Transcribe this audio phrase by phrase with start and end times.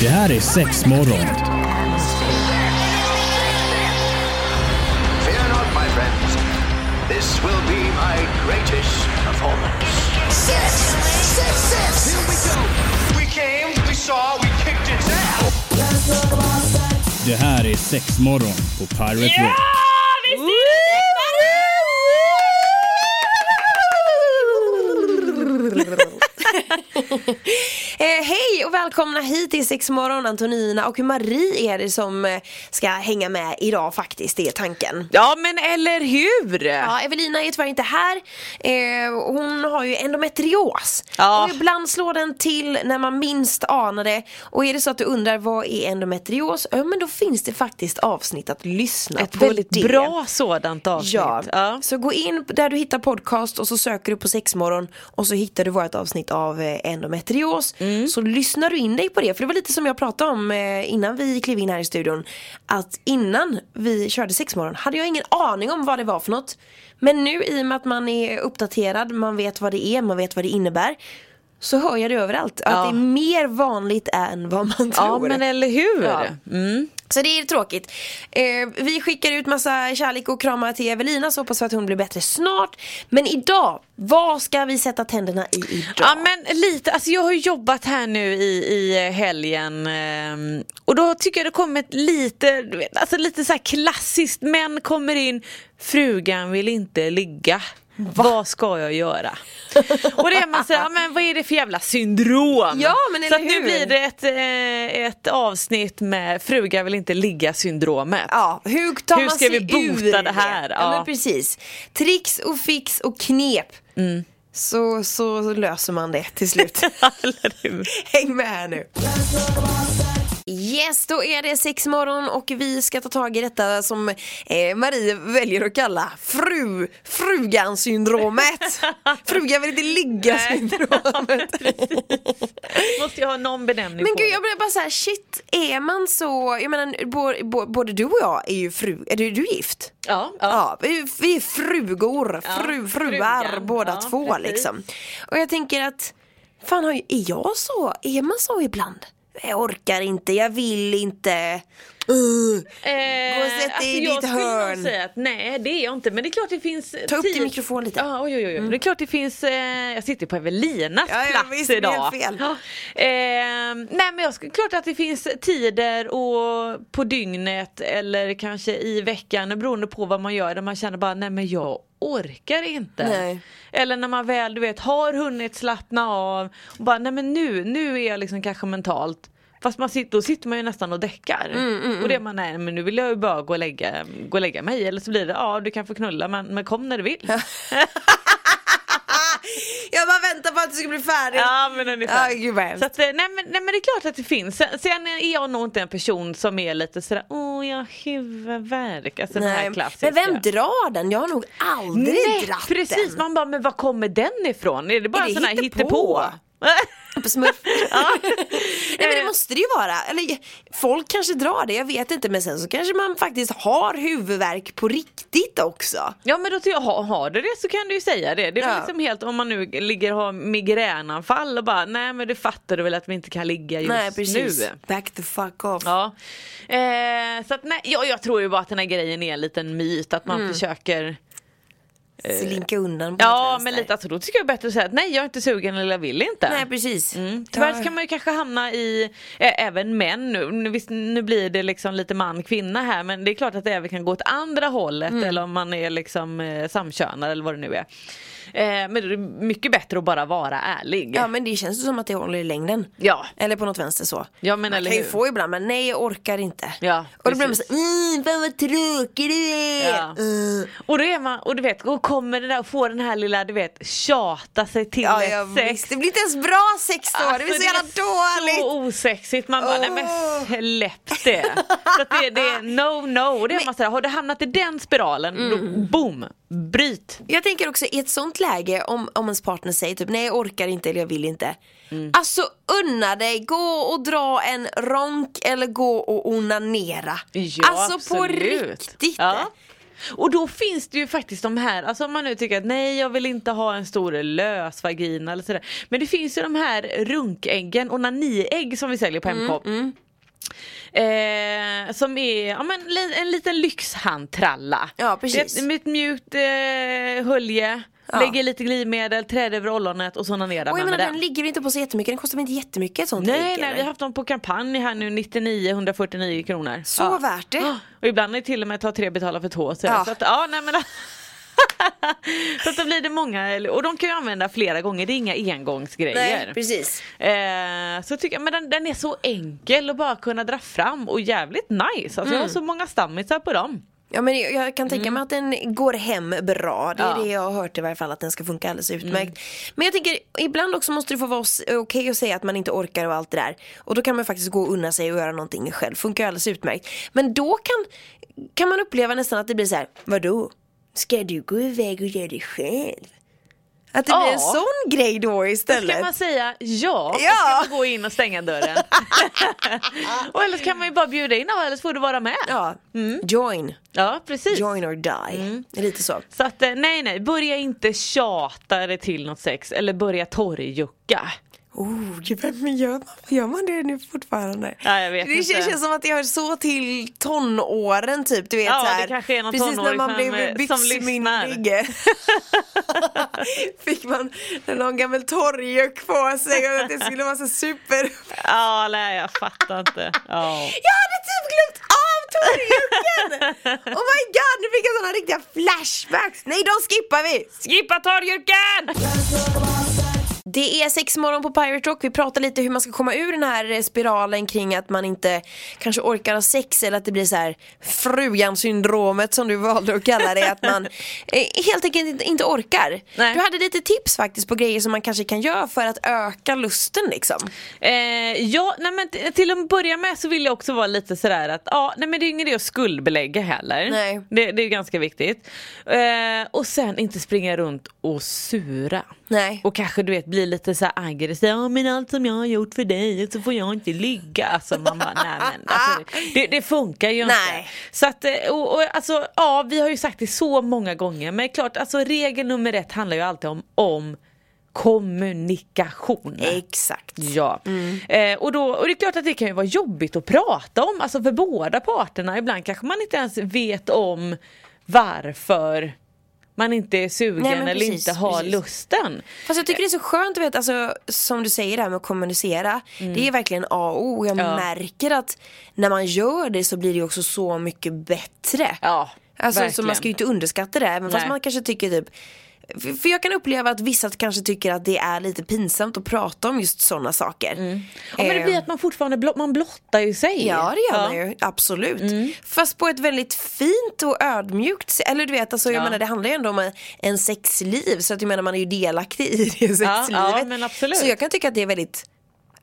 [0.00, 1.26] Det här är sex morgon.
[5.24, 6.36] Fear not, my friends.
[7.08, 8.16] This will be my
[8.46, 9.86] greatest performance.
[10.30, 10.72] Six,
[11.36, 12.14] six, six.
[12.14, 12.60] Here we go.
[13.18, 15.54] We came, we saw, we kicked its ass.
[17.26, 19.83] Det här är sex morgon på Pirate Rock.
[28.84, 32.40] Välkomna hit till Sex morgon Antonina och Marie är det som eh,
[32.70, 35.08] ska hänga med idag faktiskt, det är tanken.
[35.12, 36.64] Ja men eller hur!
[36.64, 38.16] Ja, Evelina är tyvärr inte här.
[38.60, 41.04] Eh, hon har ju endometrios.
[41.18, 41.44] Ja.
[41.44, 44.22] Och ibland slår den till när man minst anar det.
[44.40, 46.66] Och är det så att du undrar vad är endometrios?
[46.70, 49.82] Ja men då finns det faktiskt avsnitt att lyssna Ett på väldigt det.
[49.82, 51.14] bra sådant avsnitt.
[51.14, 51.42] Ja.
[51.52, 51.78] Ja.
[51.82, 55.34] så gå in där du hittar podcast och så söker du på sexmorgon och så
[55.34, 57.74] hittar du vårt avsnitt av eh, endometrios.
[57.78, 58.08] Mm.
[58.08, 60.50] Så lyssnar du in dig på det, för det var lite som jag pratade om
[60.50, 62.24] eh, innan vi klev in här i studion.
[62.66, 66.58] Att innan vi körde sexmorgon hade jag ingen aning om vad det var för något.
[66.98, 70.16] Men nu i och med att man är uppdaterad, man vet vad det är, man
[70.16, 70.96] vet vad det innebär.
[71.64, 72.82] Så hör jag det överallt, att Ja.
[72.82, 74.92] det är mer vanligt än vad man tror.
[74.96, 76.02] Ja men eller hur!
[76.04, 76.26] Ja.
[76.50, 76.88] Mm.
[77.08, 77.92] Så det är tråkigt.
[78.30, 78.42] Eh,
[78.76, 81.96] vi skickar ut massa kärlek och kramar till Evelina så hoppas vi att hon blir
[81.96, 82.76] bättre snart.
[83.08, 85.94] Men idag, vad ska vi sätta tänderna i idag?
[85.96, 91.14] Ja men lite, alltså jag har jobbat här nu i, i helgen ehm, och då
[91.14, 95.42] tycker jag det kommit lite, alltså lite så här klassiskt, män kommer in,
[95.80, 97.62] frugan vill inte ligga.
[97.96, 99.38] Vad ska jag göra?
[100.14, 102.80] Och det är man säger, ja, men vad är det för jävla syndrom?
[102.80, 107.52] Ja, men Så nu blir det ett, eh, ett avsnitt med fruga vill inte ligga
[107.52, 108.26] syndromet.
[108.30, 110.70] Ja, hur tar Hur man ska sig vi bota ur det här?
[110.70, 110.76] Ja.
[110.78, 110.90] Ja.
[110.90, 111.58] men precis.
[111.92, 113.72] Tricks och fix och knep.
[113.96, 114.24] Mm.
[114.52, 116.80] Så, så löser man det till slut.
[118.12, 118.84] Häng med här nu.
[120.50, 124.08] Yes, då är det sex morgon och vi ska ta tag i detta som
[124.46, 128.80] eh, Marie väljer att kalla fru, frugan-syndromet.
[129.24, 131.50] Frugan vill inte ligga-syndromet.
[133.00, 134.32] Måste jag ha någon benämning Men på gud det?
[134.32, 138.04] jag blir bara så här, shit, är man så, jag menar bo- bo- både du
[138.04, 139.92] och jag är ju fru, är du, du är gift?
[140.06, 140.48] Ja, ja.
[140.48, 143.66] Ja, vi är- vi är frugor, fru, fruar frugan.
[143.66, 144.46] båda Ja, två precis.
[144.50, 144.82] liksom.
[145.30, 146.14] Och jag tänker att,
[146.64, 149.06] fan är jag så, är man så ibland?
[149.42, 151.62] Jag orkar inte, jag vill inte.
[152.10, 154.74] Uh, Eh, Gå och sätt dig i jag ditt skulle hörn.
[154.78, 157.16] nog säga att nej det är jag inte men det är klart det finns Ta
[157.16, 158.00] upp din mikrofon lite.
[158.00, 158.68] Ja, oj, oj, oj.
[158.70, 162.12] Det är klart det finns, eh, jag sitter på Evelinas Ja, plats visst, idag.
[162.12, 162.36] fel.
[162.40, 162.50] Ja.
[163.02, 168.76] Eh, nej men jag skulle, klart att det finns tider och på dygnet eller kanske
[168.76, 172.62] i veckan beroende på vad man gör där man känner bara nej men jag orkar
[172.62, 173.08] inte.
[173.08, 173.38] Nej.
[173.72, 176.48] Eller när man väl du vet har hunnit slappna av
[176.78, 179.30] och bara nej men nu, nu är jag liksom kanske mentalt
[179.64, 181.50] Fast man sitter, då sitter man ju nästan och däckar.
[181.54, 184.04] Mm, Och det är man, nej men nu vill jag ju bara gå och lägga,
[184.28, 184.86] gå och lägga mig.
[184.88, 187.32] Eller så blir det, ja du kan få knulla men, men kom när du vill.
[189.92, 191.38] Jag bara väntar på att du ska bli färdig.
[191.38, 192.34] Ja men ungefär.
[192.34, 192.78] Gud hemskt.
[192.80, 194.56] så att, eh, nej, men, nej men det är klart att det finns.
[194.56, 197.86] Sen, sen är jag nog inte en person som är lite sådär, åh jag har
[198.04, 199.20] huvudvärk.
[199.20, 199.72] Alltså den här Nej.
[199.74, 200.10] klassiska.
[200.14, 201.10] Men vem drar den?
[201.10, 203.18] Jag har nog aldrig Nej dratt precis, den.
[203.18, 204.90] man bara, men var kommer den ifrån?
[204.90, 206.20] Är det bara Är det sån här hittepå?
[206.20, 206.22] hittepå?
[207.22, 207.60] På smurf.
[207.90, 208.08] Ja.
[208.22, 208.28] Nej
[208.98, 209.26] men det Eh.
[209.26, 210.02] måste det ju vara.
[210.02, 210.22] Eller,
[210.72, 212.28] folk kanske drar det, jag vet inte.
[212.28, 216.14] Men sen så kanske man faktiskt har huvudvärk på riktigt också.
[216.22, 218.50] Ja men då jag, har, har du det så kan du ju säga det.
[218.50, 218.76] Det är Ja.
[218.78, 222.76] liksom helt om man nu ligger och har migränanfall och bara nej men du fattar
[222.76, 224.60] du väl att vi inte kan ligga just Nej precis.
[224.60, 224.66] nu.
[224.86, 225.82] Back the fuck off.
[225.86, 226.14] Ja.
[226.68, 229.40] Eh, så att nej, jag, jag tror ju bara att den här grejen är en
[229.40, 230.52] liten myt att man Mm.
[230.52, 231.16] försöker
[232.40, 235.20] Slinka undan Ja men lite, alltså, då tycker jag bättre att säga att nej jag
[235.20, 236.50] är inte sugen eller jag vill inte.
[236.50, 237.16] Nej precis.
[237.16, 237.46] Mm.
[237.50, 241.50] Tyvärr kan man ju kanske hamna i, eh, även män nu, nu, visst, nu blir
[241.50, 244.12] det liksom lite man kvinna här men det är klart att det även kan gå
[244.12, 245.24] åt andra hållet Mm.
[245.24, 247.84] eller om man är liksom eh, samkönad eller vad det nu är.
[248.52, 251.12] Eh, men det är mycket bättre att bara vara ärlig.
[251.16, 252.86] Ja men det känns ju som att det håller i längden.
[252.96, 253.26] Ja.
[253.36, 254.26] Eller på något vänster så.
[254.40, 255.10] Ja, men man eller kan ju hur?
[255.10, 256.72] få ibland men nej jag orkar inte.
[256.80, 259.90] Ja, och då blir man såhär, mm, vad tråkig du är.
[259.90, 260.14] Ja.
[260.18, 260.68] Uh.
[260.86, 263.16] Och då är man, och du vet, och kommer det där och får den här
[263.16, 265.70] lilla, du vet, tjata sig till Ja, ett sex.
[265.72, 265.88] visst.
[265.88, 268.60] Det blir inte ens bra sex då, det blir så Alltså, jävla är dåligt.
[268.60, 269.94] så osexigt, man bara nej Åh.
[269.94, 271.44] men släpp det.
[271.96, 274.46] så att det, det är no no, det är man såhär, har du hamnat i
[274.46, 275.50] den spiralen, Mm.
[275.50, 276.24] då boom,
[276.72, 277.20] bryt.
[277.26, 280.36] Jag tänker också i ett sånt läge om, om ens partner säger typ nej jag
[280.36, 281.54] orkar inte eller jag vill inte.
[281.90, 282.10] Mm.
[282.14, 282.42] Alltså
[282.84, 283.56] unna dig, gå
[283.92, 287.18] och dra en ronk eller gå och onanera.
[287.32, 288.40] Ja, alltså på absolut.
[288.80, 289.14] riktigt.
[289.18, 289.38] Ja.
[290.16, 292.98] Och då finns det ju faktiskt de här, alltså om man nu tycker att nej
[292.98, 295.64] jag vill inte ha en stor lös vagina eller sådär.
[295.88, 299.96] Men det finns ju de här runkäggen, onaniägg som vi säljer på Mm, MK.
[300.92, 302.80] Eh, som är ja, men,
[303.20, 304.90] en liten lyxhandtralla.
[304.96, 305.62] Ja, precis.
[305.62, 307.82] Med ett mjukt eh, hölje,
[308.12, 308.20] Ja.
[308.20, 311.20] lägger lite glidmedel, träd över ollonet och så onanerar Och jag menar den den.
[311.20, 313.74] ligger inte på så jättemycket, den kostar väl inte jättemycket sånt Nej, ägg, nej, eller?
[313.74, 316.82] vi har haft dem på kampanj här nu 99 149 kronor.
[316.84, 317.58] Så värt det.
[317.58, 319.74] Ja, Och ibland är det till och med ta tre betala för två.
[319.74, 320.04] Så, Ja.
[320.04, 320.74] så att, ja, nej, men,
[322.64, 325.16] så att då blir det många, och de kan ju använda flera gånger, det är
[325.16, 326.14] inga engångsgrejer.
[326.14, 327.02] Nej, precis.
[327.20, 331.08] Eh, så tycker jag, men den, den är så enkel att bara kunna dra fram
[331.08, 331.84] och jävligt nice.
[332.04, 332.40] Alltså, Jag Mm.
[332.40, 333.82] har så många stammisar på dem.
[334.14, 336.94] Ja men jag- kan tänka mig att den går hem bra.
[336.96, 337.08] Det är Mm.
[337.08, 337.14] Ja.
[337.14, 337.26] Mm.
[337.26, 339.38] det jag har hört i varje fall att den ska funka alldeles utmärkt.
[339.74, 341.44] Men jag tänker ibland också måste det få vara
[341.76, 343.56] okej att säga att man inte orkar och allt det där.
[343.78, 345.94] Och då kan man faktiskt gå och unna sig och göra någonting själv.
[345.94, 346.88] Funkar alldeles utmärkt.
[347.12, 347.84] Men då kan,
[348.54, 350.50] kan man uppleva nästan att det blir så här, vadå?
[350.94, 353.04] Ska du gå iväg och göra det själv?
[353.94, 354.38] Att det blir en Ja.
[354.38, 355.94] sån grej då istället.
[355.96, 357.30] Ska man säga ja, och Ja.
[357.36, 358.76] ska man gå in och stänga dörren.
[360.32, 362.36] och eller så kan man ju bara bjuda in eller så får du vara med.
[362.48, 363.20] Ja, Mm.
[363.28, 363.74] join.
[363.92, 364.58] Ja, precis.
[364.58, 365.36] Join or die.
[365.40, 365.64] Mm.
[365.72, 366.20] Lite så.
[366.36, 371.32] Så att eh, nej nej, börja inte tjata dig till något sex eller börja torrjucka.
[371.74, 374.74] Oh, gud, men gör man, gör man det nu fortfarande?
[374.80, 375.52] Ja, jag vet det inte.
[375.52, 378.50] känns som att det hör så till tonåren typ.
[378.50, 381.86] Du vet, Ja, så här, det kanske är någon Precis när man blev byxmyndig.
[383.84, 384.30] Fick man
[384.66, 388.10] någon gammal torrjuck på sig och att det skulle vara så super...
[388.44, 390.12] Ja, nej jag fattar inte.
[390.28, 390.70] Ja.
[390.86, 393.54] Jag hade typ glömt av torrjucken!
[393.98, 396.42] Oh my god, nu fick jag såna riktiga flashbacks.
[396.44, 397.44] Nej, de skippar vi!
[397.70, 398.82] Skippa torrjucken!
[400.54, 402.04] Det är sex morgon på Pirate Rock.
[402.04, 405.04] Vi pratar lite hur man ska komma ur den här eh, spiralen kring att man
[405.04, 405.42] inte
[405.78, 410.04] kanske orkar ha sex eller att det blir så här frugan-syndromet som du valde att
[410.04, 410.50] kalla det.
[410.52, 410.86] Att man
[411.32, 413.00] eh, helt enkelt inte, orkar.
[413.16, 413.34] Nej.
[413.34, 416.54] Du hade lite tips faktiskt på grejer som man kanske kan göra för att öka
[416.54, 417.38] lusten liksom.
[417.80, 417.92] Eh,
[418.42, 421.62] ja, nej men till att börja med så vill jag också vara lite sådär att
[421.64, 423.90] ja, nej men det är ingen idé att skuldbelägga heller.
[423.90, 424.20] Nej.
[424.30, 425.48] Det, det är ganska viktigt.
[425.86, 429.02] Eh, och sen inte springa runt och sura.
[429.28, 429.60] Nej.
[429.64, 431.48] Och kanske du vet bli lite så här aggressiv.
[431.48, 434.46] Ja men allt som jag har gjort för dig så får jag inte ligga.
[434.46, 437.58] Alltså man bara, nej men alltså, det, det funkar ju Nej.
[437.58, 437.70] inte.
[437.90, 441.32] Så att, eh, och, och, alltså, ja vi har ju sagt det så många gånger
[441.32, 444.16] men klart alltså regel nummer ett handlar ju alltid om, om
[444.74, 446.36] kommunikation.
[446.40, 447.18] Exakt.
[447.18, 447.60] Ja,
[448.08, 450.84] eh, och, då, och det är klart att det kan ju vara jobbigt att prata
[450.84, 452.38] om, alltså för båda parterna.
[452.38, 454.36] Ibland kanske man inte ens vet om
[454.86, 455.92] varför
[456.54, 458.52] man inte är sugen Nej, eller precis, inte har precis.
[458.52, 459.22] lusten.
[459.46, 461.90] Fast jag tycker det är så skönt att veta, alltså, som du säger det här
[461.90, 462.80] med att kommunicera.
[462.98, 464.26] Det är verkligen A och O.
[464.26, 464.46] Jag Mm.
[464.46, 464.56] Ja.
[464.56, 465.38] märker att
[465.74, 468.76] när man gör det så blir det också så mycket bättre.
[468.82, 469.86] Ja, Alltså så verkligen.
[469.86, 471.28] man ska ju inte underskatta det även fast Nej.
[471.28, 472.08] man kanske tycker typ
[473.02, 476.48] för jag kan uppleva att vissa kanske tycker att det är lite pinsamt att prata
[476.48, 477.54] om just sådana saker.
[477.56, 480.46] Ja, men det Eh, blir att man fortfarande blott, man blottar ju sig.
[480.46, 482.00] Ja det gör man ju, absolut.
[482.00, 482.32] Mm.
[482.44, 485.08] Fast på ett väldigt fint och ödmjukt sätt.
[485.08, 485.84] Eller du vet, alltså, jag Ja.
[485.84, 487.98] menar, det handlar ju ändå om en, sexliv.
[488.00, 490.08] Så att jag menar man är ju delaktig i det sexlivet.
[490.10, 490.96] ja, men absolut.
[490.98, 492.04] Så jag kan tycka att det är väldigt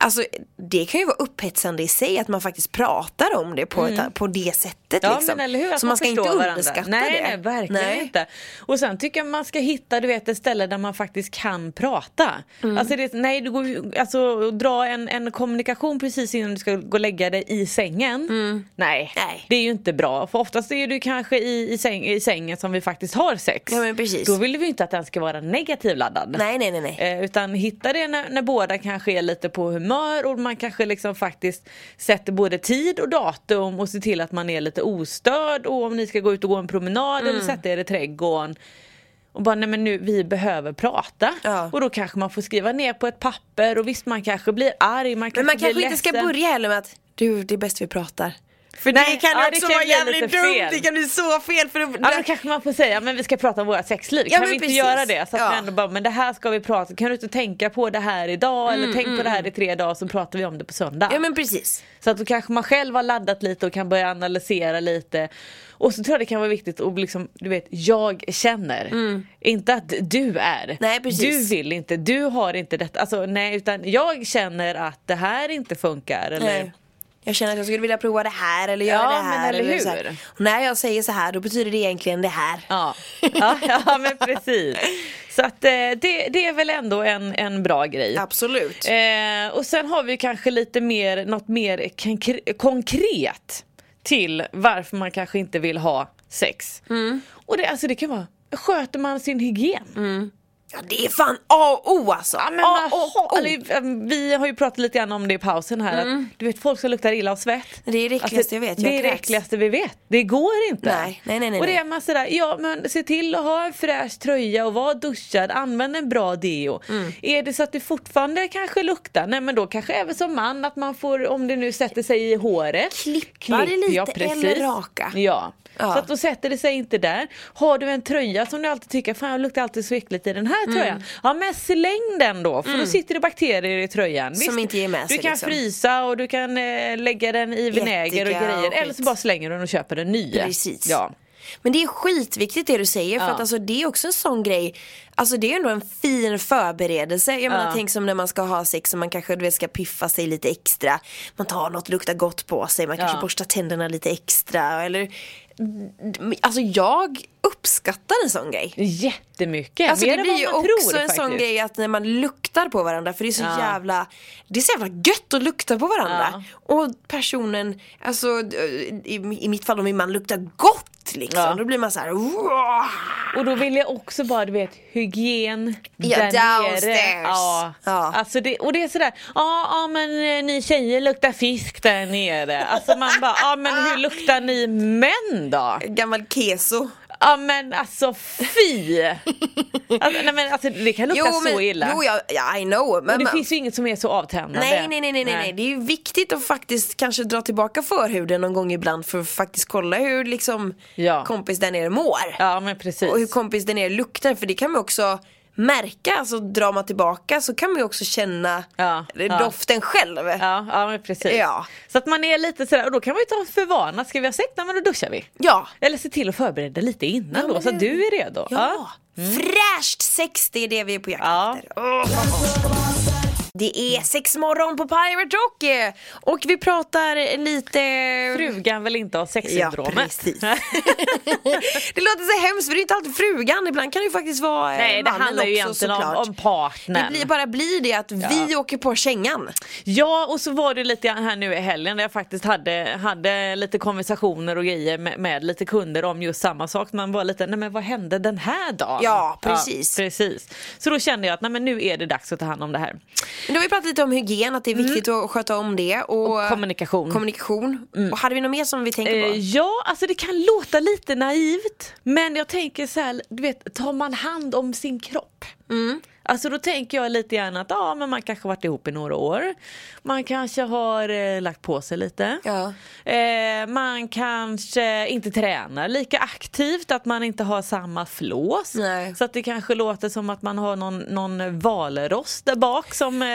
[0.02, 0.24] Alltså
[0.70, 4.14] det kan ju vara upphetsande i sig att man faktiskt pratar om det på, ett,
[4.14, 5.12] på det sättet Mm.
[5.12, 5.36] Ja liksom.
[5.36, 6.48] men eller hur, att Så man ska inte varandra.
[6.50, 7.22] underskatta nej, det.
[7.28, 8.00] Nej verkligen Nej.
[8.02, 8.26] inte.
[8.60, 11.72] Och sen tycker jag man ska hitta du vet ett ställe där man faktiskt kan
[11.72, 12.30] prata.
[12.62, 12.78] Mm.
[12.78, 16.92] Alltså det, nej du går alltså dra en, en kommunikation precis innan du ska gå
[16.96, 18.20] och lägga dig i sängen.
[18.30, 18.64] Nej, Mm.
[18.76, 19.46] Nej.
[19.48, 20.26] det är ju inte bra.
[20.26, 23.72] För oftast är du kanske i, i, säng, i sängen som vi faktiskt har sex.
[23.72, 24.26] Ja, men precis.
[24.26, 26.34] Då vill vi inte att den ska vara negativ laddad.
[26.38, 26.96] Nej nej nej nej.
[26.98, 29.91] Eh, utan hitta det när, när båda kanske är lite på humör
[30.26, 34.50] och man kanske liksom faktiskt sätter både tid och datum och ser till att man
[34.50, 37.34] är lite ostörd och om ni ska gå ut och gå en promenad Mm.
[37.34, 38.54] eller sätta er i trädgården
[39.32, 41.70] och bara nej men nu vi behöver prata Ja.
[41.72, 44.72] och då kanske man får skriva ner på ett papper och visst man kanske blir
[44.80, 47.58] arg man kanske Men man kanske inte ska börja heller med att du det är
[47.58, 48.34] bäst vi pratar.
[48.78, 51.40] För Nej, det kan ja, också det kan vara jävligt dumt, det kan bli så
[51.40, 53.82] fel för det, Ja då kanske man får säga men vi ska prata om våra
[53.82, 54.78] sexliv, Ja, kan vi inte precis.
[54.78, 55.30] göra det?
[55.30, 55.50] Så att Ja.
[55.52, 57.98] vi ändå bara, men det här ska vi prata kan du inte tänka på det
[57.98, 60.64] här idag eller tänk på det här i tre dagar så pratar vi om det
[60.64, 61.06] på söndag.
[61.06, 61.84] Mm, Ja men precis.
[62.00, 65.28] Så att då kanske man själv har laddat lite och kan börja analysera lite.
[65.70, 68.92] Och så tror jag det kan vara viktigt att liksom, du vet, jag känner.
[69.40, 70.64] Inte att du är.
[70.64, 70.76] Mm.
[70.80, 71.48] Nej, precis.
[71.50, 73.00] Du vill inte, du har inte detta.
[73.00, 76.30] Alltså nej, utan jag känner att det här inte funkar.
[76.30, 76.72] Eller, Nej.
[77.24, 79.52] Jag känner att jag skulle vilja prova det här eller göra Ja, det här.
[79.52, 79.96] men eller så hur?
[79.96, 80.16] här.
[80.24, 82.60] Och när jag säger så här då betyder det egentligen det här.
[82.68, 82.94] Ja,
[83.34, 84.76] ja, ja men precis.
[85.36, 88.16] Så att eh, det, det är väl ändå en, en bra grej.
[88.18, 88.88] Absolut.
[88.88, 93.64] Eh, och sen har vi kanske lite mer, något mer konkre- konkret
[94.02, 96.82] till varför man kanske inte vill ha sex.
[96.90, 97.20] Mm.
[97.46, 99.84] Och det, alltså, det kan vara, sköter man sin hygien?
[100.72, 102.36] Ja det är fan A och O alltså.
[102.36, 103.38] Ja, men A och O.
[103.68, 106.06] äm, vi har ju pratat lite grann om det i pausen här.
[106.06, 107.56] Att, du vet folk som luktar illa av svett.
[107.56, 109.98] Alltså, Det är det äckligaste jag vet, jag det är det äckligaste vi vet.
[110.08, 110.94] Det går inte.
[110.94, 113.66] Nej, nej, nej, nej, och det är man sådär, ja men se till att ha
[113.66, 116.80] en fräsch tröja och vara duschad, använd en bra deo.
[116.88, 117.12] Mm.
[117.22, 120.64] Är det så att det fortfarande kanske luktar, nej men då kanske även som man
[120.64, 122.94] att man får, om det nu sätter sig i håret.
[122.94, 125.12] Klippa det lite eller raka.
[125.14, 125.52] Ja.
[125.78, 125.92] Ja.
[125.92, 127.28] Så att då sätter det sig inte där.
[127.54, 130.32] Har du en tröja som du alltid tycker, fan jag luktar alltid så äckligt i
[130.32, 130.78] den här Mm.
[130.78, 131.02] tröjan.
[131.22, 134.36] Ja men släng den då för då sitter det bakterier i tröjan.
[134.36, 135.48] Som inte ger med du sig, kan liksom.
[135.48, 138.66] frysa och du kan eh, lägga den i vinäger och grejer.
[138.66, 140.32] och Eller så bara slänger du den och köper en ny.
[140.32, 140.86] Precis.
[140.88, 141.12] Ja.
[141.62, 143.32] Men det är skitviktigt det du säger för Ja.
[143.32, 144.74] att alltså, det är också en sån grej
[145.14, 147.32] Alltså det är ändå en fin förberedelse.
[147.32, 149.68] Jag menar tänk som när man ska ha sex och man kanske du vet, ska
[149.68, 151.00] piffa sig lite extra.
[151.36, 153.20] Man tar något luktar gott på sig, man kanske Ja.
[153.20, 155.08] borstar tänderna lite extra eller
[156.40, 158.74] Alltså jag uppskattar en sån grej.
[158.76, 159.90] Jättemycket.
[159.90, 161.38] Alltså Mer det blir ju också tror, en sån faktiskt.
[161.40, 163.58] grej att när man luktar på varandra för det är så Ja.
[163.58, 164.06] jävla
[164.48, 166.44] Det är så jävla gött att lukta på varandra.
[166.66, 168.26] Och personen, alltså
[169.04, 171.40] i, i mitt fall om min man luktar gott liksom.
[171.42, 171.54] Ja.
[171.54, 172.10] Då blir man så här.
[172.10, 172.84] "Wow."
[173.36, 176.70] Och då vill jag också bara, du vet, hygien Ja, där nere.
[176.70, 177.22] downstairs.
[177.24, 177.72] Ja.
[177.84, 178.12] Ja.
[178.16, 182.06] Alltså det, och det är sådär, ja, ja men eh, ni tjejer luktar fisk där
[182.06, 182.64] nere.
[182.64, 185.78] Alltså man bara, ja men hur luktar ni män då?
[185.86, 186.88] Gammal keso.
[187.22, 189.02] Ja men alltså fy!
[190.00, 191.88] Alltså, nej, men, alltså, det kan lukta så illa.
[191.94, 193.04] jo ja, ja, I know.
[193.04, 194.58] Men, och det men- finns ju inget som är så avtändande.
[194.58, 195.52] Nej, nej, nej, nej, nej, nej.
[195.52, 199.28] Det är ju viktigt att faktiskt kanske dra tillbaka förhuden någon gång ibland för att
[199.28, 201.24] faktiskt kolla hur liksom Ja.
[201.24, 202.18] kompis där nere mår.
[202.38, 203.10] Ja men precis.
[203.12, 205.18] Och hur kompis där nere luktar för det kan man också
[205.54, 209.38] märka, alltså drar man tillbaka så kan man ju också känna Ja, ja.
[209.38, 210.18] doften själv.
[210.28, 211.32] Ja, ja men precis.
[211.32, 211.66] Ja.
[211.88, 214.20] Så att man är lite sådär, och då kan man ju ta för vana, ska
[214.20, 214.48] vi ha sex?
[214.56, 215.24] Nej men då duschar vi.
[215.38, 215.68] Ja.
[215.80, 218.46] Eller se till att förbereda lite innan Ja, då så att du är redo.
[218.50, 218.88] Ja.
[219.16, 221.56] Fräscht sex, det är det vi är på jakt Ja.
[221.58, 221.72] efter.
[221.76, 223.11] Åh.
[223.58, 225.64] Det är sex morgon på Pirate Rock
[226.10, 227.78] och vi pratar lite...
[228.36, 229.94] Frugan vill inte ha Ja sexsyndromet.
[229.94, 230.40] precis.
[230.40, 234.42] det låter så hemskt för det är inte alltid frugan, ibland kan det ju faktiskt
[234.42, 237.04] vara eh, Nej det handlar ju egentligen om, om partnern.
[237.04, 239.50] Det blir, bara blir det att vi åker på kängan.
[239.84, 243.56] Ja och så var det lite här nu i helgen där jag faktiskt hade, hade
[243.56, 246.92] lite konversationer och grejer med, med lite kunder om just samma sak.
[246.92, 249.00] Man var lite, nej men vad hände den här dagen?
[249.02, 249.96] Ja, precis.
[249.96, 250.48] precis.
[250.78, 252.72] Så då kände jag att nej men nu är det dags att ta hand om
[252.72, 252.96] det här.
[253.46, 255.76] Men då har vi pratat lite om hygien, att det är viktigt att sköta om
[255.76, 256.02] det.
[256.02, 256.42] Och, Mm.
[256.44, 257.02] Och kommunikation.
[257.02, 257.12] Mm.
[257.12, 257.86] kommunikation.
[258.12, 259.36] Och hade vi något mer som vi tänker Eh, på?
[259.36, 261.92] ja, alltså det kan låta lite naivt.
[262.02, 265.44] Men jag tänker så här, du vet, tar man hand om sin kropp?
[265.70, 266.00] Mm.
[266.22, 269.16] Alltså då tänker jag lite grann att ja, men man kanske varit ihop i några
[269.16, 269.42] år.
[270.02, 272.38] Man kanske har eh, lagt på sig lite.
[272.44, 272.72] Ja.
[273.12, 278.74] Eh, man kanske inte tränar lika aktivt, att man inte har samma flås.
[278.74, 279.14] Nej.
[279.14, 283.22] Så att det kanske låter som att man har någon, någon valrost där bak som
[283.22, 283.28] eh,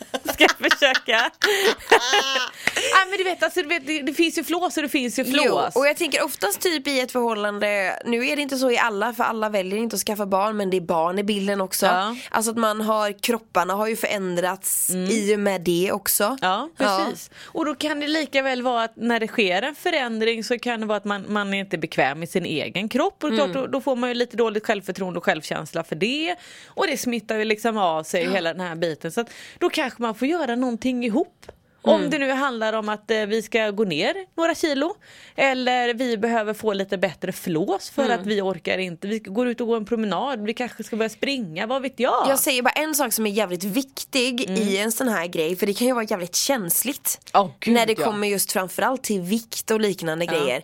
[0.34, 1.30] ska försöka.
[2.74, 5.18] Nej men du vet, alltså, du vet det, det finns ju flås och det finns
[5.18, 5.44] ju flås.
[5.46, 8.78] Jo, och jag tänker oftast typ i ett förhållande, nu är det inte så i
[8.78, 11.86] alla för alla väljer inte att skaffa barn men det är barn i bilden också.
[11.86, 12.16] Ja.
[12.30, 16.24] Alltså att man har, kropparna har ju förändrats i och med det också.
[16.24, 16.38] Mm.
[16.42, 17.30] Ja, precis.
[17.44, 20.80] Och då kan det lika väl vara att när det sker en förändring så kan
[20.80, 23.24] det vara att man, man är inte bekväm i sin egen kropp.
[23.24, 26.36] Och klart, då, då får man ju lite dåligt självförtroende och självkänsla för det.
[26.66, 29.12] Och det smittar ju liksom av sig hela den här biten.
[29.12, 31.46] Så att då kanske man får göra någonting ihop.
[31.82, 34.94] Om det nu handlar om att eh, vi ska gå ner några kilo
[35.36, 39.08] eller vi behöver få lite bättre flås för att vi orkar inte.
[39.08, 42.28] Vi går ut och går en promenad, vi kanske ska börja springa, vad vet jag?
[42.28, 45.66] Jag säger bara en sak som är jävligt viktig i en sån här grej för
[45.66, 47.30] det kan ju vara jävligt känsligt.
[47.34, 48.04] Åh, gud, när det ja.
[48.04, 50.62] kommer just framförallt till vikt och liknande grejer.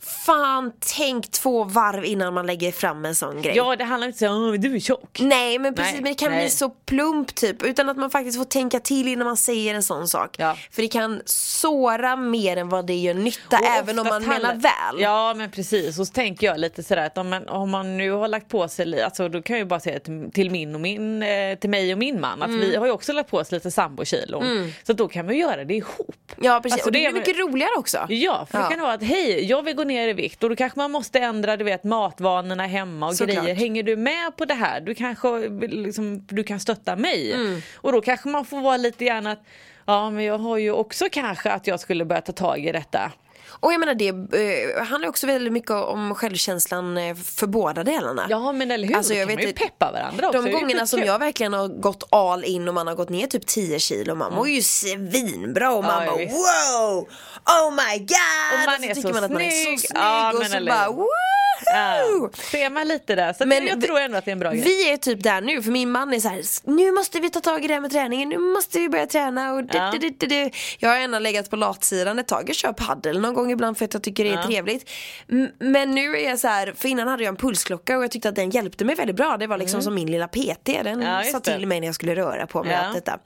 [0.00, 3.56] Fan tänk två varv innan man lägger fram en sån grej.
[3.56, 5.18] Ja, det handlar inte om att du är tjock.
[5.20, 6.40] Nej men precis, Nej, men det kan nej.
[6.40, 9.82] bli så plump typ utan att man faktiskt får tänka till innan man säger en
[9.82, 10.36] sån sak.
[10.38, 10.56] Ja.
[10.70, 14.54] För det kan såra mer än vad det gör nytta Och även om man menar
[14.54, 15.00] väl.
[15.00, 18.10] Ja men precis och så tänker jag lite sådär att om man, om man nu
[18.10, 20.80] har lagt på sig, alltså då kan jag ju bara säga till, till min och
[20.80, 22.60] min, eh, till mig och min man att Mm.
[22.60, 24.72] vi har ju också lagt på oss lite sambokilon.
[24.86, 26.32] Så att då kan man göra det ihop.
[26.40, 28.06] Ja precis, Alltså, och det det är är- mycket roligare också.
[28.08, 28.64] Ja, för Ja.
[28.64, 30.90] det kan vara att hej, jag vill gå ner i vikt och då kanske man
[30.90, 33.44] måste ändra du vet, matvanorna hemma och Såklart.
[33.44, 33.54] grejer.
[33.56, 34.80] Hänger du med på det här?
[34.80, 37.32] Du kanske liksom, du kan stötta mig.
[37.32, 37.60] Mm.
[37.76, 39.42] Och då kanske man får vara lite grann att
[39.86, 43.12] ja men jag har ju också kanske att jag skulle börja ta tag i detta.
[43.60, 48.26] Och jag menar det eh, handlar också väldigt mycket om självkänslan eh, för båda delarna.
[48.30, 50.42] Ja men eller hur, Alltså, jag då kan vet man ju peppa varandra också.
[50.42, 53.46] De gångerna som jag verkligen har gått all in och man har gått ner typ
[53.46, 54.14] 10 kilo.
[54.14, 57.08] Man mår ju svinbra och man Ja, bara wow!
[57.46, 58.08] Oh my god!
[58.52, 59.90] Och man är tycker så man att man är så snygg.
[59.94, 61.08] Ja, och men så eller bara woohoo!
[61.64, 63.32] Ja, ser man lite där.
[63.32, 64.62] Så Men jag tror ändå att det är en bra grej.
[64.62, 67.40] Vi är typ där nu för min man är så här: nu måste vi ta
[67.40, 69.90] tag i det här med träningen, nu måste vi börja träna och Ja.
[69.92, 70.50] du, du, du, du.
[70.78, 73.84] Jag har ändå legat på latsidan ett tag, jag kör paddel någon gång ibland för
[73.84, 74.46] att jag tycker det är Ja.
[74.46, 74.90] trevligt.
[75.58, 78.28] Men nu är jag så här, för innan hade jag en pulsklocka och jag tyckte
[78.28, 79.36] att den hjälpte mig väldigt bra.
[79.36, 81.06] Det var liksom som min lilla PT, den Mm.
[81.08, 81.56] Ja, sa det.
[81.58, 82.72] till mig när jag skulle röra på mig.
[82.72, 82.78] Ja.
[82.78, 83.18] Allt detta.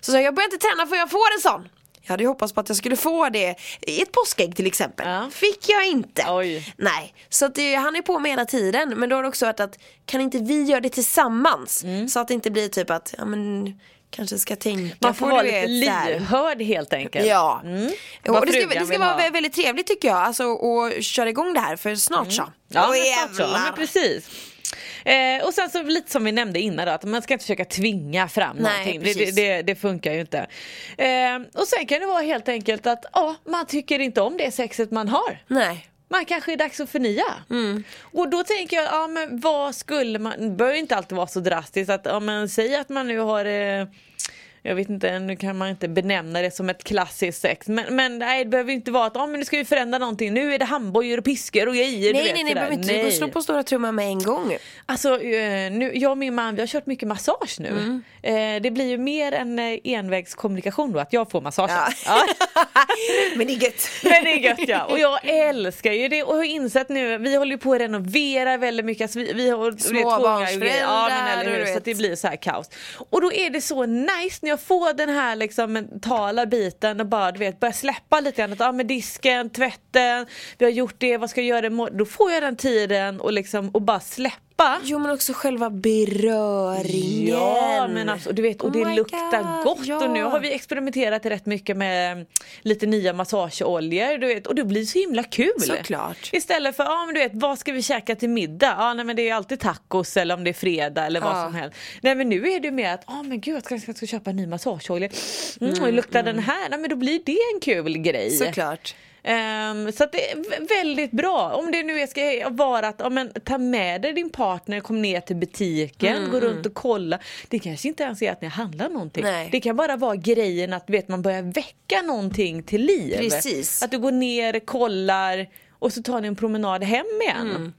[0.00, 1.68] Så jag, jag börjar inte träna för jag får en sån.
[2.02, 5.08] Jag hade ju hoppats på att jag skulle få det i ett påskägg till exempel.
[5.08, 5.28] Ja.
[5.32, 6.24] Fick jag inte.
[6.28, 6.74] Oj.
[6.76, 8.88] Nej, så att det, han är på mig hela tiden.
[8.96, 11.84] Men då har det också varit att kan inte vi göra det tillsammans?
[11.84, 12.08] Mm.
[12.08, 13.74] Så att det inte blir typ att, ja men
[14.14, 17.26] kanske ska tänka Man får vara lite så lyhörd helt enkelt.
[17.26, 17.90] Ja, Mm.
[18.28, 19.18] Och det ska, det ska vara ha.
[19.20, 20.16] vä- väldigt trevligt tycker jag.
[20.16, 22.42] Alltså att köra igång det här för snart så.
[22.42, 22.54] Mm.
[22.68, 23.42] Ja, Åh, men snart så.
[23.54, 24.28] ja men precis.
[25.04, 27.64] Eh, och sen så lite som vi nämnde innan då, att man ska inte försöka
[27.64, 29.14] tvinga fram Nej, någonting.
[29.14, 30.38] Det, det, det, funkar ju inte.
[30.98, 34.50] Eh, och sen kan det vara helt enkelt att ja, man tycker inte om det
[34.50, 35.42] sexet man har.
[35.48, 35.88] Nej.
[36.14, 37.24] Man kanske är dags att förnya.
[37.50, 37.84] Mm.
[38.02, 41.40] Och då tänker jag, ja men vad skulle man, det behöver inte alltid vara så
[41.40, 43.86] drastiskt att, ja men säg att man nu har eh,
[44.66, 48.18] jag vet inte, nu kan man inte benämna det som ett klassiskt sex men, men
[48.18, 50.58] nej det behöver inte vara att, ja men nu ska vi förändra någonting, nu är
[50.58, 52.12] det handbojor och piskor och grejer.
[52.12, 54.56] Nej, nej, nej, behöver inte slå på stora trumman med en gång.
[54.86, 57.68] Alltså, eh, nu, jag och min man vi har kört mycket massage nu.
[57.68, 58.02] Mm.
[58.22, 61.70] Eh, det blir ju mer en eh, envägskommunikation då, att jag får massage.
[61.70, 61.88] Ja.
[62.06, 62.26] Ja.
[63.36, 63.88] Men det är gött.
[64.02, 64.84] Men det är gött ja.
[64.84, 68.56] Och jag älskar ju det och har insett nu, vi håller ju på att renovera
[68.56, 69.02] väldigt mycket.
[69.02, 72.28] Alltså vi, vi har Småbarnsföräldrar, och ja, men eller och hur, Så det blir så
[72.28, 72.70] här kaos.
[73.10, 77.06] Och då är det så nice när jag få den här liksom mentala biten och
[77.06, 78.52] bara du vet börja släppa lite grann.
[78.52, 80.26] Att, ah, med disken, tvätten,
[80.58, 81.98] vi har gjort det, vad ska jag göra imorgon?
[81.98, 84.43] Då får jag den tiden och, liksom, och bara släppa.
[84.82, 87.28] Jo men också själva beröringen.
[87.38, 90.04] Ja men alltså, du vet, och Oh det my luktar God, gott ja.
[90.04, 92.26] och nu har vi experimenterat rätt mycket med mm,
[92.62, 95.52] lite nya massageoljor du vet, och det blir så himla kul.
[95.60, 96.30] Såklart.
[96.32, 98.74] Istället för, ja men du vet, vad ska vi käka till middag?
[98.78, 101.44] Ja nej men det är alltid tacos eller om det är fredag eller vad Ja.
[101.44, 101.76] som helst.
[102.00, 104.30] Nej men nu är det mer att, ja men gud jag ska, jag ska köpa
[104.30, 105.08] en ny massageolja.
[105.60, 106.68] Mm, och luktar den här?
[106.70, 108.30] Nej men då blir det en kul grej.
[108.30, 108.94] Såklart.
[109.26, 111.52] Ehm, så det är vä- väldigt bra.
[111.54, 115.02] Om det nu är- ska vara att ja, men, ta med dig din partner, kom
[115.02, 117.18] ner till butiken, Mm, gå runt och kolla.
[117.48, 119.22] Det kanske inte ens är att ni handlar någonting.
[119.24, 119.48] Nej.
[119.52, 123.16] Det kan bara vara grejen att vet, man börjar väcka någonting till liv.
[123.18, 123.82] Precis.
[123.82, 127.50] Att du går ner, kollar och så tar ni en promenad hem igen.
[127.50, 127.72] Mm.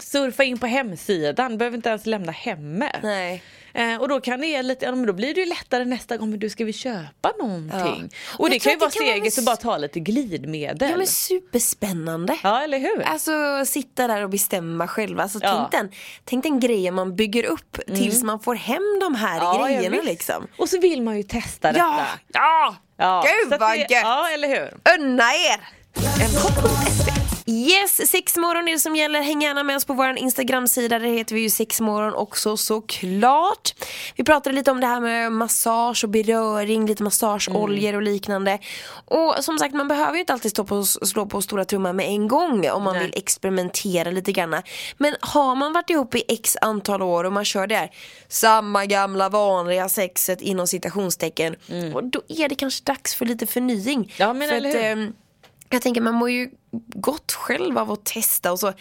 [0.00, 2.96] Surfa in på hemsidan, behöver inte ens lämna hemmet.
[3.02, 3.42] Nej.
[3.76, 6.30] Eh, och då kan det lite, ja, men då blir det ju lättare nästa gång,
[6.30, 8.10] men du ska vi köpa någonting?
[8.12, 8.36] Ja.
[8.38, 10.90] Och det kan ju vara steget att bara ta lite glidmedel.
[10.90, 12.36] Ja men superspännande.
[12.42, 13.02] Ja, eller hur?
[13.02, 13.32] Alltså
[13.66, 15.22] sitta där och bestämma själva.
[15.22, 15.48] Alltså, Ja.
[15.56, 15.64] Mm.
[15.70, 19.66] tänk, den, tänk den grejen man bygger upp tills man får hem de här Ja,
[19.66, 20.46] grejerna liksom.
[20.58, 21.78] Och så vill man ju testa detta.
[21.78, 22.06] Ja!
[22.32, 22.76] Ja!
[22.96, 23.90] Ja, Gud vad det- gött!
[23.90, 24.74] Ja, eller hur?
[24.98, 25.60] Unna er!
[25.94, 27.23] mk.se.
[27.46, 29.22] Yes, sexmorgon är det som gäller.
[29.22, 30.98] Häng gärna med oss på vår Instagram-sida.
[30.98, 33.74] Där heter vi ju sexmorgon också såklart.
[34.16, 38.58] Vi pratade lite om det här med massage och beröring, lite massageoljor och liknande.
[39.04, 42.06] Och som sagt, man behöver ju inte alltid stå på slå på stora trumman med
[42.06, 43.04] en gång om man Nej.
[43.04, 44.62] vill experimentera lite grann.
[44.98, 47.90] Men har man varit ihop i x antal år och man kör det här
[48.28, 51.56] samma gamla vanliga sexet inom citationstecken.
[51.94, 53.98] Och då är det kanske dags för lite förnying.
[53.98, 54.08] Mm.
[54.16, 55.12] Ja, men för eller att, hur?
[55.74, 56.50] Jag tänker man mår ju
[56.94, 58.72] gott själv av att testa och så.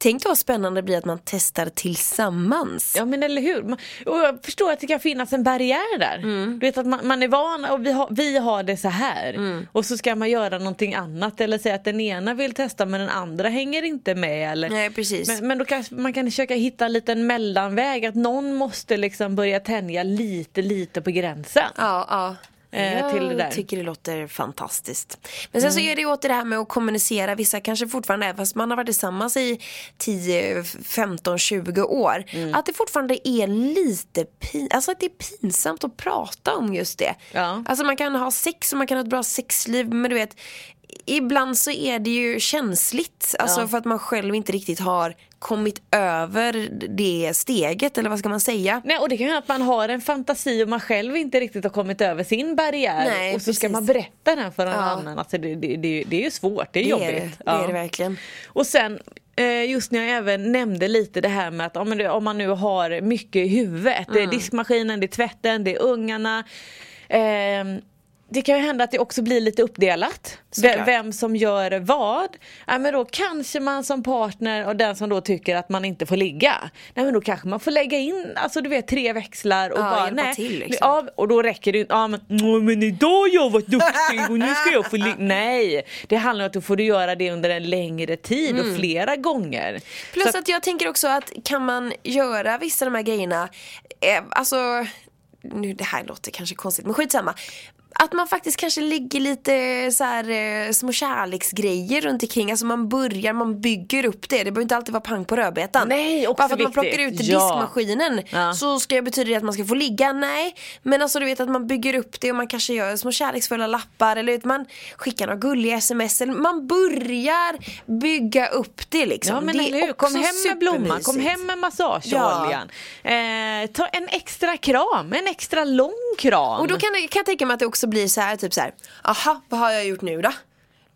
[0.00, 2.94] Tänk då vad spännande det blir att man testar tillsammans.
[2.96, 3.72] Ja men eller hur.
[4.06, 6.16] Och jag förstår att det kan finnas en barriär där.
[6.18, 6.58] Mm.
[6.58, 9.34] Du vet att man, man är van och vi har, vi har det så här.
[9.34, 9.66] Mm.
[9.72, 13.00] Och så ska man göra någonting annat eller säga att den ena vill testa men
[13.00, 14.52] den andra hänger inte med.
[14.52, 15.28] Eller, Nej, precis.
[15.28, 19.36] Men, men då kanske man kan försöka hitta en liten mellanväg att någon måste liksom
[19.36, 21.70] börja tänja lite lite på gränsen.
[21.76, 22.36] Ja, ja.
[22.70, 23.50] Eh, jag till det där.
[23.50, 25.18] tycker det låter fantastiskt.
[25.52, 27.34] Men sen så är det ju åter det här med att kommunicera.
[27.34, 29.60] Vissa kanske fortfarande är, fast man har varit tillsammans i
[29.98, 32.24] 10, 15, 20 år.
[32.54, 36.98] Att det fortfarande är lite pin- alltså att det är pinsamt att prata om just
[36.98, 37.14] det.
[37.32, 37.64] Ja.
[37.66, 39.88] Alltså man kan ha sex och man kan ha ett bra sexliv.
[39.94, 40.36] Men du vet,
[41.06, 43.34] ibland så är det ju känsligt.
[43.38, 43.68] Alltså Ja.
[43.68, 47.98] för att man själv inte riktigt har kommit över det steget.
[47.98, 48.82] Eller vad ska man säga?
[48.84, 51.64] Nej, och det kan ju att man har en fantasi och man själv inte riktigt
[51.64, 53.72] har kommit över sin barriär Nej, och så ska precis.
[53.72, 54.80] man berätta den för någon Ja.
[54.80, 55.18] annan.
[55.18, 57.08] Alltså det, det, det, det är ju svårt, det är Det är jobbigt.
[57.08, 57.62] det, det Ja.
[57.62, 58.16] är det verkligen.
[58.46, 58.98] Och sen
[59.36, 61.88] eh, just när jag även nämnde lite det här med att om
[62.24, 64.06] man nu, har mycket i huvudet.
[64.12, 64.36] Det är Mm.
[64.36, 66.44] diskmaskinen, det är tvätten, det är ungarna.
[67.08, 67.80] ehm,
[68.30, 70.38] det kan ju hända att det också blir lite uppdelat.
[70.50, 70.88] Såklart.
[70.88, 72.28] vem som gör vad.
[72.66, 76.06] Ja, men då kanske man som partner och den som då tycker att man inte
[76.06, 76.54] får ligga.
[76.94, 79.82] Nej men då kanske man får lägga in alltså du vet tre växlar och Ja,
[79.90, 80.34] bara nej.
[80.34, 80.76] till, liksom.
[80.80, 84.20] ja, och då räcker det ju ja, men, "Åh, men idag har jag varit duktig
[84.30, 85.14] och nu ska jag få ligga.
[85.18, 88.76] Nej, det handlar om att du får du göra det under en längre tid och
[88.76, 89.68] flera gånger.
[89.68, 89.80] Mm.
[90.12, 93.48] Plus Så att jag tänker också att kan man göra vissa av de här grejerna,
[94.00, 94.56] eh, alltså,
[95.42, 97.34] nu det här låter kanske konstigt men skitsamma.
[97.94, 100.30] Att man faktiskt kanske lägger lite så här,
[100.66, 102.50] eh, små kärleksgrejer runt omkring.
[102.50, 104.36] Alltså man börjar, man bygger upp det.
[104.38, 105.88] Det behöver inte alltid vara pang på rödbetan.
[105.88, 106.96] Nej, också Bara för att man viktigt.
[106.98, 107.40] plockar ut Ja.
[107.40, 108.54] diskmaskinen Ja.
[108.54, 110.12] så ska det betyda att man ska få ligga.
[110.12, 113.12] Nej, men alltså du vet att man bygger upp det och man kanske gör små
[113.12, 116.20] kärleksfulla lappar eller vet, man skickar några gulliga sms.
[116.20, 117.58] Eller man börjar
[118.00, 119.34] bygga upp det liksom.
[119.34, 122.68] Ja men det är kom hem med blomman, kom hem med massageoljan.
[123.02, 126.60] Eh, ta en extra kram, en extra lång kram.
[126.60, 128.60] Och då kan, kan jag tänka mig att det också blir så här typ så
[128.60, 128.74] här.
[129.02, 130.32] aha vad har jag gjort nu då?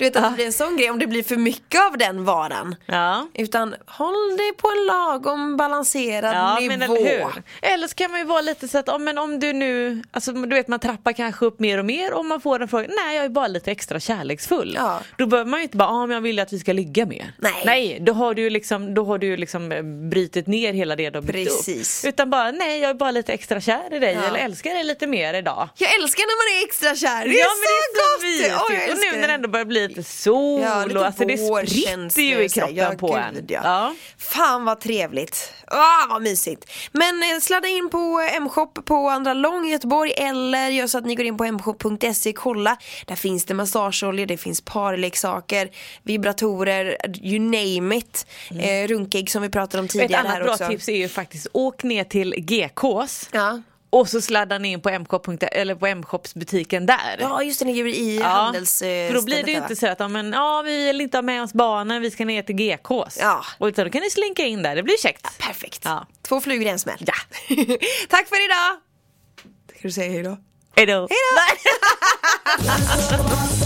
[0.03, 2.25] Du vet att det blir en sån grej om det blir för mycket av den
[2.25, 2.75] varan.
[2.87, 3.27] Ja.
[3.35, 6.69] Utan håll dig på en lagom balanserad Ja nivå.
[6.73, 7.43] men eller hur.
[7.63, 10.33] Eller så kan man ju vara lite så att ja, men om du nu, alltså
[10.33, 13.17] du vet man trappar kanske upp mer och mer och man får en fråga, nej
[13.17, 14.75] jag är bara lite extra kärleksfull.
[14.79, 15.01] Ja.
[15.19, 17.33] Då behöver man ju inte bara, ja men jag vill att vi ska ligga mer.
[17.39, 17.63] Nej.
[17.65, 20.97] Nej, då har du ju liksom, då har du ju liksom eh, brutit ner hela
[20.97, 22.05] det du har byggt Precis.
[22.05, 22.09] upp.
[22.09, 24.29] Utan bara, nej jag är bara lite extra kär i dig Ja.
[24.29, 25.69] eller älskar dig lite mer idag.
[25.77, 27.25] Jag älskar när man är extra kär.
[27.29, 28.71] Det är ja så men det är så gott!
[28.71, 28.93] mysigt.
[28.93, 32.23] Och nu när det ändå börjar bli lite sol Ja, lite och alltså det spritter
[32.23, 33.47] ju i och kroppen ja, på gud, en.
[33.49, 33.61] Ja.
[33.65, 33.95] Ja.
[34.19, 35.53] Fan vad trevligt.
[35.67, 36.71] Ah, vad mysigt.
[36.93, 41.07] Men eh, sladda in på M-shop på Andra Lång i Göteborg eller gör så att
[41.07, 42.77] ni går in på mshop.se kolla.
[43.07, 45.71] Där finns det massageoljor, det finns parleksaker,
[46.03, 48.27] vibratorer, you name it.
[48.51, 50.69] Eh, runkägg som vi pratade om Ett tidigare annat här bra också.
[50.69, 53.63] tips är ju faktiskt åk ner till GKs Ja.
[53.93, 54.89] Och så sladdar ni in på
[55.49, 55.75] eller
[56.35, 57.17] butiken där.
[57.21, 58.79] ja, just det, ni i Ja, handels...
[58.79, 61.23] för då blir det ju inte så att ja, men, ja, vi vill inte ha
[61.23, 63.19] med oss barnen, vi ska ner till GKs.
[63.21, 63.45] Ja.
[63.59, 65.25] Och utan då kan ni slinka in där, det blir käckt.
[65.25, 65.31] va?
[65.39, 65.81] Perfekt.
[65.85, 66.07] Ja.
[66.23, 67.05] Två flugor i en smäll.
[67.07, 67.15] Ja.
[68.09, 68.81] Tack för idag!
[69.79, 70.37] Ska du säga hejdå?
[70.77, 70.93] Hejdå!
[70.93, 71.09] Hejdå!